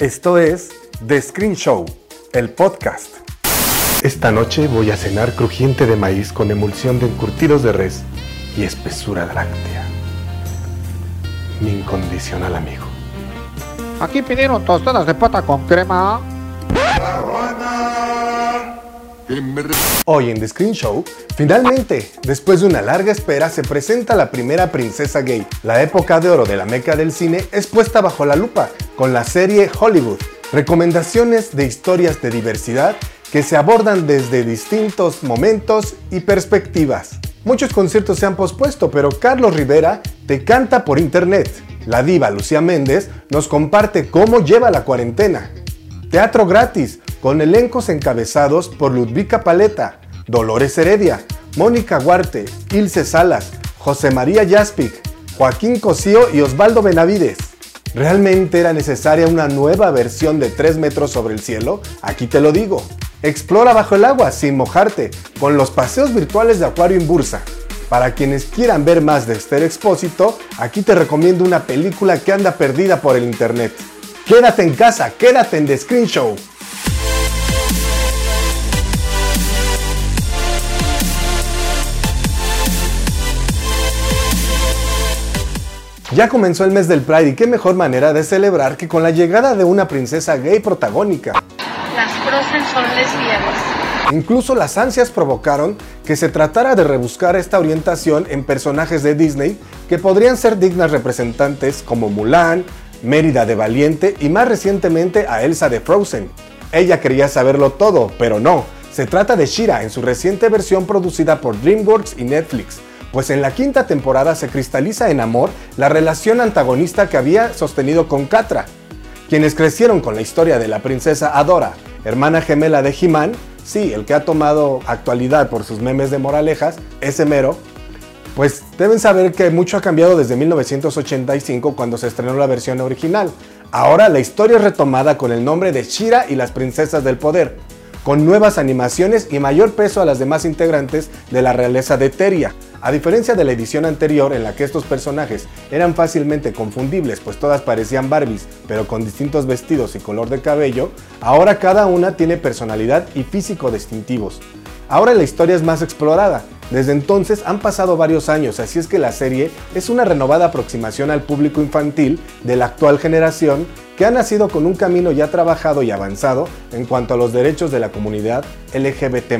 [0.00, 0.70] Esto es
[1.06, 1.84] The Screen Show,
[2.32, 3.16] el podcast.
[4.02, 8.02] Esta noche voy a cenar crujiente de maíz con emulsión de encurtidos de res
[8.56, 9.84] y espesura láctea.
[11.60, 12.86] Mi incondicional amigo.
[14.00, 16.18] Aquí pidieron tostadas de pata con crema.
[20.06, 21.04] Hoy en The Screen Show,
[21.36, 25.46] finalmente, después de una larga espera, se presenta la primera princesa gay.
[25.62, 29.12] La época de oro de la meca del cine es puesta bajo la lupa con
[29.12, 30.18] la serie Hollywood.
[30.52, 32.96] Recomendaciones de historias de diversidad
[33.30, 37.20] que se abordan desde distintos momentos y perspectivas.
[37.44, 41.48] Muchos conciertos se han pospuesto, pero Carlos Rivera te canta por internet.
[41.86, 45.52] La diva Lucía Méndez nos comparte cómo lleva la cuarentena.
[46.10, 51.20] Teatro gratis, con elencos encabezados por Ludvika Paleta, Dolores Heredia,
[51.56, 54.92] Mónica Huarte, Ilse Salas, José María Jaspic,
[55.38, 57.38] Joaquín Cosío y Osvaldo Benavides.
[57.94, 61.80] ¿Realmente era necesaria una nueva versión de 3 metros sobre el cielo?
[62.02, 62.82] Aquí te lo digo.
[63.22, 67.40] Explora bajo el agua sin mojarte con los paseos virtuales de Acuario en Bursa.
[67.88, 72.52] Para quienes quieran ver más de Esther Expósito, aquí te recomiendo una película que anda
[72.56, 73.72] perdida por el internet.
[74.30, 76.36] Quédate en casa, quédate en The Screen Show.
[86.12, 89.10] Ya comenzó el mes del Pride y qué mejor manera de celebrar que con la
[89.10, 91.32] llegada de una princesa gay protagónica.
[91.96, 93.58] Las Frozen son lesbianas.
[94.12, 99.58] Incluso las ansias provocaron que se tratara de rebuscar esta orientación en personajes de Disney
[99.88, 102.64] que podrían ser dignas representantes como Mulan,
[103.02, 106.30] Mérida de Valiente y más recientemente a Elsa de Frozen.
[106.72, 108.64] Ella quería saberlo todo, pero no.
[108.92, 112.80] Se trata de Shira en su reciente versión producida por DreamWorks y Netflix,
[113.12, 118.08] pues en la quinta temporada se cristaliza en amor la relación antagonista que había sostenido
[118.08, 118.66] con Catra.
[119.28, 123.32] Quienes crecieron con la historia de la princesa Adora, hermana gemela de He-Man,
[123.64, 127.56] sí, el que ha tomado actualidad por sus memes de moralejas, ese mero,
[128.34, 133.30] pues deben saber que mucho ha cambiado desde 1985 cuando se estrenó la versión original.
[133.72, 137.56] Ahora la historia es retomada con el nombre de Shira y las princesas del poder,
[138.02, 142.54] con nuevas animaciones y mayor peso a las demás integrantes de la realeza de Teria.
[142.82, 147.38] A diferencia de la edición anterior en la que estos personajes eran fácilmente confundibles, pues
[147.38, 150.90] todas parecían Barbies, pero con distintos vestidos y color de cabello,
[151.20, 154.40] ahora cada una tiene personalidad y físico distintivos.
[154.88, 156.42] Ahora la historia es más explorada.
[156.70, 161.10] Desde entonces han pasado varios años, así es que la serie es una renovada aproximación
[161.10, 163.66] al público infantil de la actual generación
[163.96, 167.70] que ha nacido con un camino ya trabajado y avanzado en cuanto a los derechos
[167.70, 169.32] de la comunidad LGBT.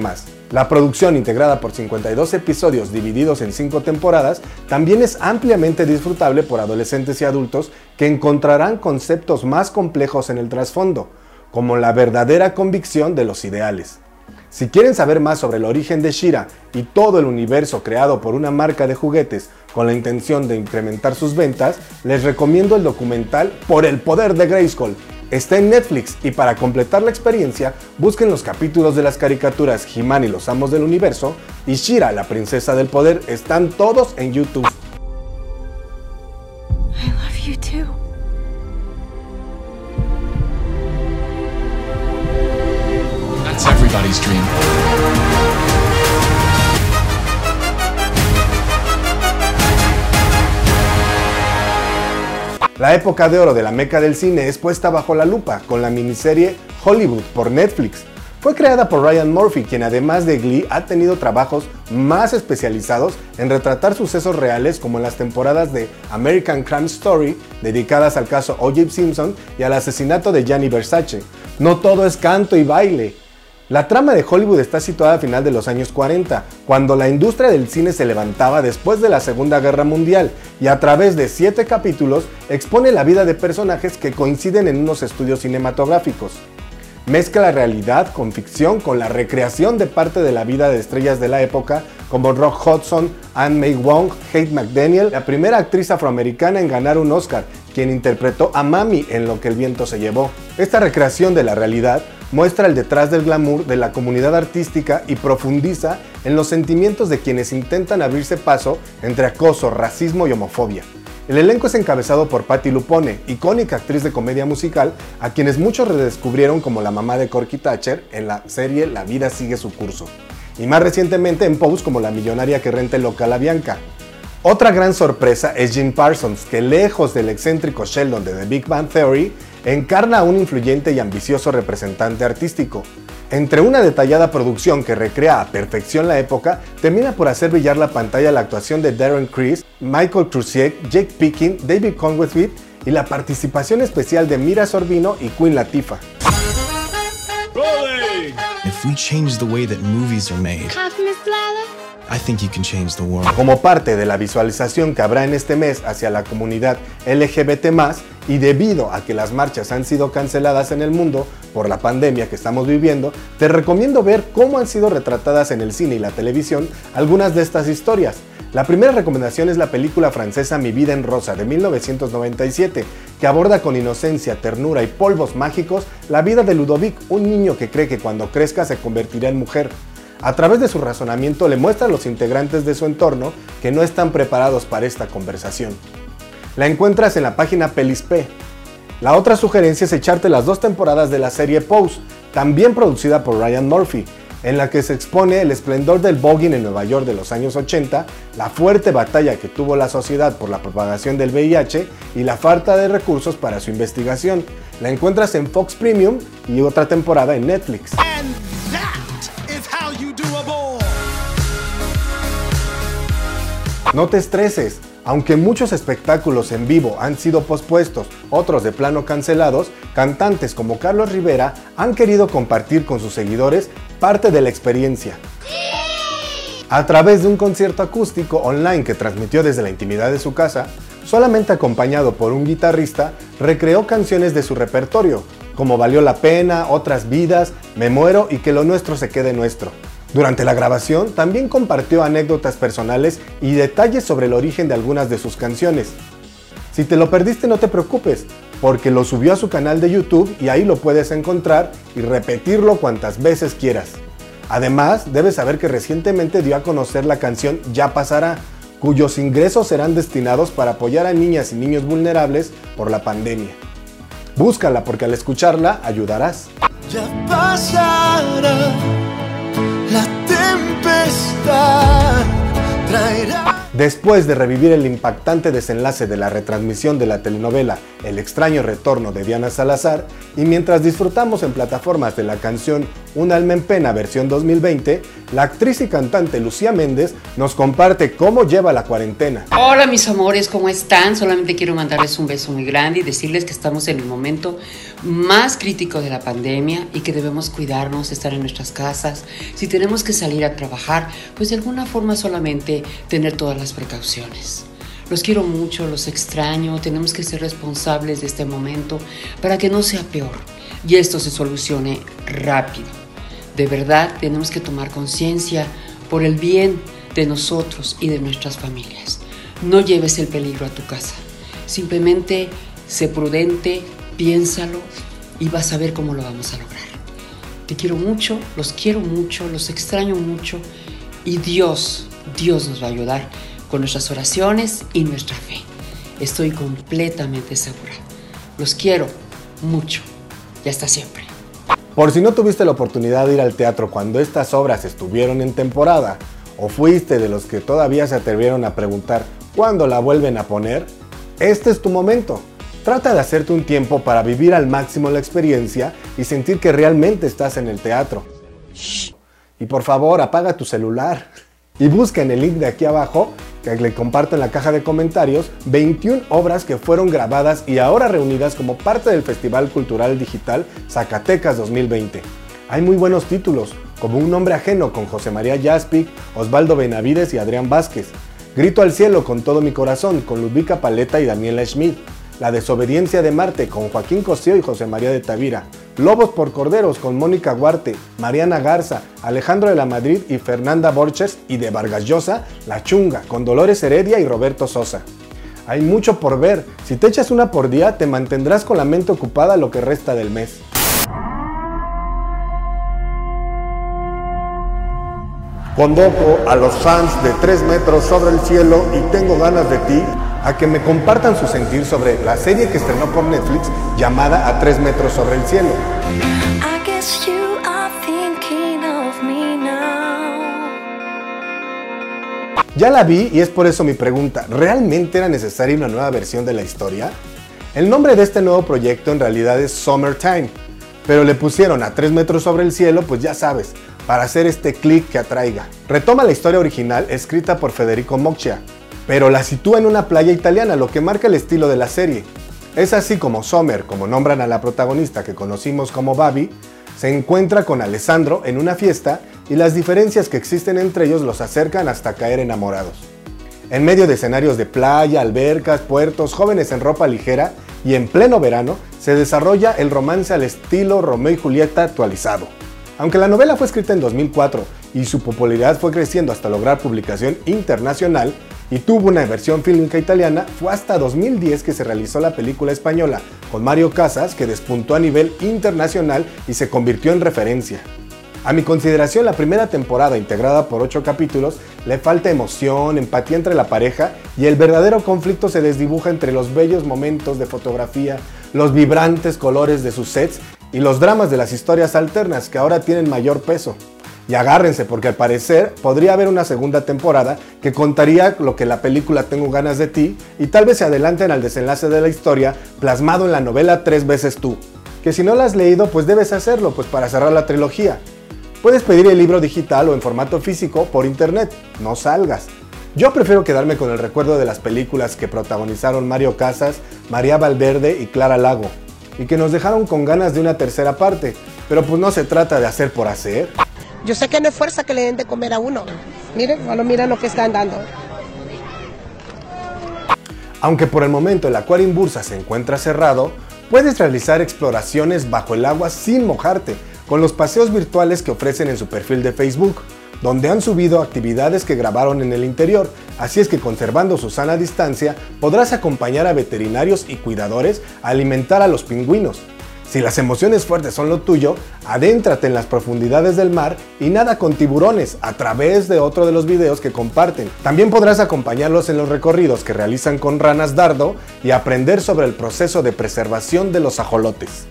[0.51, 6.59] La producción, integrada por 52 episodios divididos en 5 temporadas, también es ampliamente disfrutable por
[6.59, 11.09] adolescentes y adultos que encontrarán conceptos más complejos en el trasfondo,
[11.53, 14.01] como la verdadera convicción de los ideales.
[14.50, 18.34] Si quieren saber más sobre el origen de Shira y todo el universo creado por
[18.34, 23.53] una marca de juguetes con la intención de incrementar sus ventas, les recomiendo el documental
[23.69, 24.97] Por el poder de Grayskull.
[25.31, 30.25] Está en Netflix y para completar la experiencia, busquen los capítulos de las caricaturas He-Man
[30.25, 31.37] y los Amos del Universo
[31.69, 34.67] y Shira, la princesa del poder, están todos en YouTube.
[43.66, 44.43] Everybody's dream.
[52.78, 55.82] La época de oro de la meca del cine es puesta bajo la lupa con
[55.82, 58.04] la miniserie Hollywood por Netflix.
[58.41, 63.50] Fue creada por Ryan Murphy, quien además de Glee ha tenido trabajos más especializados en
[63.50, 68.88] retratar sucesos reales como en las temporadas de American Crime Story, dedicadas al caso O.J.
[68.88, 71.22] Simpson y al asesinato de Gianni Versace.
[71.59, 73.15] No todo es canto y baile.
[73.70, 77.50] La trama de Hollywood está situada a final de los años 40, cuando la industria
[77.50, 81.66] del cine se levantaba después de la Segunda Guerra Mundial y a través de siete
[81.66, 86.32] capítulos expone la vida de personajes que coinciden en unos estudios cinematográficos.
[87.06, 91.20] Mezcla la realidad con ficción con la recreación de parte de la vida de estrellas
[91.20, 96.58] de la época como Rock Hudson, Anne May Wong, Kate McDaniel, la primera actriz afroamericana
[96.58, 100.32] en ganar un Oscar, quien interpretó a Mami en Lo que el viento se llevó.
[100.58, 102.02] Esta recreación de la realidad
[102.32, 107.19] muestra el detrás del glamour de la comunidad artística y profundiza en los sentimientos de
[107.19, 110.85] quienes intentan abrirse paso entre acoso, racismo y homofobia.
[111.29, 115.87] El elenco es encabezado por Patti Lupone, icónica actriz de comedia musical, a quienes muchos
[115.87, 120.06] redescubrieron como la mamá de Corky Thatcher en la serie La vida sigue su curso,
[120.59, 123.79] y más recientemente en Pose como la millonaria que renta el local a Bianca.
[124.43, 128.88] Otra gran sorpresa es Jim Parsons, que lejos del excéntrico Sheldon de The Big Bang
[128.88, 129.33] Theory,
[129.65, 132.83] encarna a un influyente y ambicioso representante artístico.
[133.31, 137.89] Entre una detallada producción que recrea a perfección la época, termina por hacer brillar la
[137.89, 142.51] pantalla la actuación de Darren Criss, Michael Trusiek, Jake Picking, David Conway
[142.85, 145.99] y la participación especial de Mira Sorbino y Queen Latifah.
[148.65, 150.71] If we change the way that movies are made,
[152.11, 153.33] I think you can change the world.
[153.37, 156.77] Como parte de la visualización que habrá en este mes hacia la comunidad
[157.07, 157.71] LGBT+,
[158.29, 162.29] y debido a que las marchas han sido canceladas en el mundo por la pandemia
[162.29, 166.11] que estamos viviendo, te recomiendo ver cómo han sido retratadas en el cine y la
[166.11, 168.17] televisión algunas de estas historias.
[168.53, 172.85] La primera recomendación es la película francesa Mi vida en rosa de 1997,
[173.21, 177.71] que aborda con inocencia, ternura y polvos mágicos la vida de Ludovic, un niño que
[177.71, 179.71] cree que cuando crezca se convertirá en mujer.
[180.22, 183.32] A través de su razonamiento le muestra a los integrantes de su entorno
[183.62, 185.75] que no están preparados para esta conversación.
[186.56, 188.26] La encuentras en la página Pelispe.
[189.00, 192.00] La otra sugerencia es echarte las dos temporadas de la serie Pose,
[192.34, 194.05] también producida por Ryan Murphy,
[194.43, 197.56] en la que se expone el esplendor del voguing en Nueva York de los años
[197.56, 198.05] 80,
[198.37, 202.76] la fuerte batalla que tuvo la sociedad por la propagación del VIH y la falta
[202.76, 204.44] de recursos para su investigación.
[204.82, 207.93] La encuentras en Fox Premium y otra temporada en Netflix.
[213.92, 219.72] No te estreses, aunque muchos espectáculos en vivo han sido pospuestos, otros de plano cancelados,
[219.96, 225.19] cantantes como Carlos Rivera han querido compartir con sus seguidores parte de la experiencia.
[226.69, 230.69] A través de un concierto acústico online que transmitió desde la intimidad de su casa,
[231.04, 235.25] solamente acompañado por un guitarrista, recreó canciones de su repertorio,
[235.56, 239.72] como Valió la pena, Otras vidas, Me muero y Que lo nuestro se quede nuestro.
[240.12, 245.19] Durante la grabación también compartió anécdotas personales y detalles sobre el origen de algunas de
[245.19, 245.91] sus canciones.
[246.73, 248.27] Si te lo perdiste no te preocupes,
[248.61, 252.77] porque lo subió a su canal de YouTube y ahí lo puedes encontrar y repetirlo
[252.77, 253.91] cuantas veces quieras.
[254.49, 258.39] Además, debes saber que recientemente dio a conocer la canción Ya pasará,
[258.81, 263.51] cuyos ingresos serán destinados para apoyar a niñas y niños vulnerables por la pandemia.
[264.37, 266.49] Búscala porque al escucharla ayudarás.
[266.91, 269.00] Ya pasará
[269.90, 272.25] la tempestad
[272.88, 273.69] traerá.
[273.72, 279.12] Después de revivir el impactante desenlace de la retransmisión de la telenovela El extraño retorno
[279.12, 280.06] de Diana Salazar,
[280.37, 285.02] y mientras disfrutamos en plataformas de la canción Un alma en pena versión 2020,
[285.32, 289.47] la actriz y cantante Lucía Méndez nos comparte cómo lleva la cuarentena.
[289.58, 291.17] Hola mis amores, ¿cómo están?
[291.17, 294.58] Solamente quiero mandarles un beso muy grande y decirles que estamos en el momento
[295.02, 299.25] más crítico de la pandemia y que debemos cuidarnos, estar en nuestras casas.
[299.56, 304.69] Si tenemos que salir a trabajar, pues de alguna forma solamente tener todas las precauciones.
[305.11, 309.01] Los quiero mucho, los extraño, tenemos que ser responsables de este momento
[309.43, 310.39] para que no sea peor
[310.87, 312.87] y esto se solucione rápido.
[313.57, 315.67] De verdad tenemos que tomar conciencia
[316.09, 316.81] por el bien
[317.17, 319.19] de nosotros y de nuestras familias.
[319.62, 321.17] No lleves el peligro a tu casa.
[321.67, 322.49] Simplemente
[322.87, 323.83] sé prudente,
[324.17, 324.81] piénsalo
[325.41, 326.79] y vas a ver cómo lo vamos a lograr.
[327.67, 330.61] Te quiero mucho, los quiero mucho, los extraño mucho
[331.25, 332.07] y Dios,
[332.39, 335.61] Dios nos va a ayudar con nuestras oraciones y nuestra fe.
[336.19, 337.93] Estoy completamente segura.
[338.58, 339.06] Los quiero
[339.62, 340.02] mucho
[340.64, 341.25] y hasta siempre.
[341.94, 345.52] Por si no tuviste la oportunidad de ir al teatro cuando estas obras estuvieron en
[345.52, 346.18] temporada,
[346.59, 349.25] o fuiste de los que todavía se atrevieron a preguntar
[349.56, 350.87] cuándo la vuelven a poner,
[351.38, 352.42] este es tu momento.
[352.85, 357.26] Trata de hacerte un tiempo para vivir al máximo la experiencia y sentir que realmente
[357.26, 358.25] estás en el teatro.
[359.59, 361.30] Y por favor, apaga tu celular.
[361.78, 364.83] Y busca en el link de aquí abajo, que le comparto en la caja de
[364.83, 370.67] comentarios, 21 obras que fueron grabadas y ahora reunidas como parte del Festival Cultural Digital
[370.88, 372.23] Zacatecas 2020.
[372.69, 377.38] Hay muy buenos títulos, como Un hombre ajeno con José María Jaspic, Osvaldo Benavides y
[377.38, 378.09] Adrián Vázquez.
[378.57, 381.97] Grito al cielo con todo mi corazón con Ludvika Paleta y Daniela Schmidt.
[382.40, 385.64] La desobediencia de Marte con Joaquín Cosío y José María de Tavira.
[386.00, 391.38] Lobos por Corderos con Mónica Guarte, Mariana Garza, Alejandro de la Madrid y Fernanda Borges
[391.47, 395.02] y de Vargas Llosa, La Chunga con Dolores Heredia y Roberto Sosa.
[395.66, 399.12] Hay mucho por ver, si te echas una por día te mantendrás con la mente
[399.12, 400.61] ocupada lo que resta del mes.
[405.76, 410.02] Convoco a los fans de 3 metros sobre el cielo y tengo ganas de ti
[410.42, 414.59] a que me compartan su sentir sobre la serie que estrenó por Netflix llamada A
[414.61, 415.70] 3 metros sobre el cielo.
[422.76, 426.47] Ya la vi y es por eso mi pregunta, ¿realmente era necesaria una nueva versión
[426.47, 427.11] de la historia?
[427.75, 430.49] El nombre de este nuevo proyecto en realidad es Summertime,
[431.06, 433.73] pero le pusieron a 3 metros sobre el cielo, pues ya sabes,
[434.06, 435.66] para hacer este clic que atraiga.
[435.88, 438.62] Retoma la historia original escrita por Federico Moccia,
[439.07, 442.25] pero la sitúa en una playa italiana, lo que marca el estilo de la serie.
[442.76, 446.50] Es así como Sommer, como nombran a la protagonista que conocimos como Babi,
[446.97, 451.40] se encuentra con Alessandro en una fiesta y las diferencias que existen entre ellos los
[451.40, 452.92] acercan hasta caer enamorados.
[453.71, 457.52] En medio de escenarios de playa, albercas, puertos, jóvenes en ropa ligera
[457.85, 462.47] y en pleno verano, se desarrolla el romance al estilo Romeo y Julieta actualizado.
[462.99, 467.38] Aunque la novela fue escrita en 2004 y su popularidad fue creciendo hasta lograr publicación
[467.47, 468.35] internacional
[468.71, 473.21] y tuvo una versión fílmica italiana, fue hasta 2010 que se realizó la película española
[473.50, 477.81] con Mario Casas que despuntó a nivel internacional y se convirtió en referencia.
[478.43, 483.55] A mi consideración, la primera temporada, integrada por 8 capítulos, le falta emoción, empatía entre
[483.55, 488.19] la pareja y el verdadero conflicto se desdibuja entre los bellos momentos de fotografía,
[488.55, 490.41] los vibrantes colores de sus sets
[490.73, 493.77] y los dramas de las historias alternas que ahora tienen mayor peso.
[494.29, 498.81] Y agárrense porque al parecer podría haber una segunda temporada que contaría lo que la
[498.81, 502.55] película Tengo ganas de ti y tal vez se adelanten al desenlace de la historia
[502.79, 504.57] plasmado en la novela Tres veces tú.
[505.03, 507.99] Que si no la has leído pues debes hacerlo pues para cerrar la trilogía.
[508.62, 511.50] Puedes pedir el libro digital o en formato físico por internet,
[511.81, 512.49] no salgas.
[512.97, 517.99] Yo prefiero quedarme con el recuerdo de las películas que protagonizaron Mario Casas, María Valverde
[518.00, 518.69] y Clara Lago,
[519.17, 521.35] y que nos dejaron con ganas de una tercera parte,
[521.69, 523.49] pero pues no se trata de hacer por hacer.
[524.04, 525.85] Yo sé que no es fuerza que le den de comer a uno.
[526.35, 527.76] Miren, solo miren lo que están dando.
[530.62, 533.33] Aunque por el momento el acuario Bursa se encuentra cerrado,
[533.71, 536.76] puedes realizar exploraciones bajo el agua sin mojarte
[537.07, 539.83] con los paseos virtuales que ofrecen en su perfil de Facebook,
[540.23, 544.57] donde han subido actividades que grabaron en el interior, así es que conservando su sana
[544.57, 549.40] distancia podrás acompañar a veterinarios y cuidadores a alimentar a los pingüinos.
[549.90, 554.38] Si las emociones fuertes son lo tuyo, adéntrate en las profundidades del mar y nada
[554.38, 557.50] con tiburones a través de otro de los videos que comparten.
[557.64, 562.35] También podrás acompañarlos en los recorridos que realizan con ranas dardo y aprender sobre el
[562.35, 564.68] proceso de preservación de los ajolotes.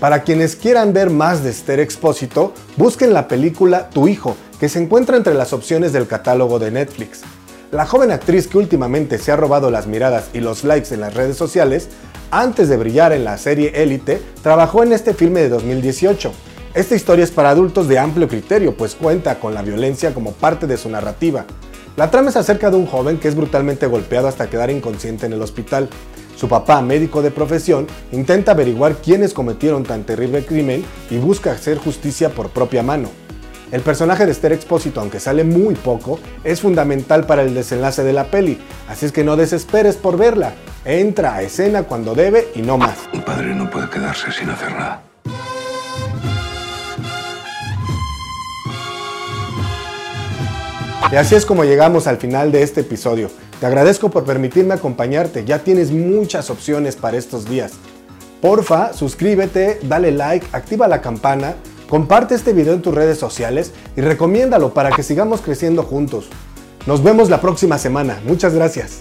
[0.00, 4.82] Para quienes quieran ver más de Esther Expósito, busquen la película Tu Hijo, que se
[4.82, 7.22] encuentra entre las opciones del catálogo de Netflix.
[7.70, 11.12] La joven actriz que últimamente se ha robado las miradas y los likes en las
[11.12, 11.90] redes sociales,
[12.30, 16.32] antes de brillar en la serie Élite, trabajó en este filme de 2018.
[16.72, 20.66] Esta historia es para adultos de amplio criterio, pues cuenta con la violencia como parte
[20.66, 21.44] de su narrativa.
[21.98, 25.34] La trama es acerca de un joven que es brutalmente golpeado hasta quedar inconsciente en
[25.34, 25.90] el hospital.
[26.36, 31.76] Su papá, médico de profesión, intenta averiguar quiénes cometieron tan terrible crimen y busca hacer
[31.76, 33.10] justicia por propia mano.
[33.70, 38.14] El personaje de Esther Expósito, aunque sale muy poco, es fundamental para el desenlace de
[38.14, 38.58] la peli,
[38.88, 40.54] así es que no desesperes por verla.
[40.86, 42.96] Entra a escena cuando debe y no más.
[43.12, 45.02] Un padre no puede quedarse sin hacer nada.
[51.12, 53.30] Y así es como llegamos al final de este episodio.
[53.60, 57.72] Te agradezco por permitirme acompañarte, ya tienes muchas opciones para estos días.
[58.40, 61.54] Porfa, suscríbete, dale like, activa la campana,
[61.88, 66.28] comparte este video en tus redes sociales y recomiéndalo para que sigamos creciendo juntos.
[66.86, 68.20] Nos vemos la próxima semana.
[68.24, 69.00] Muchas gracias.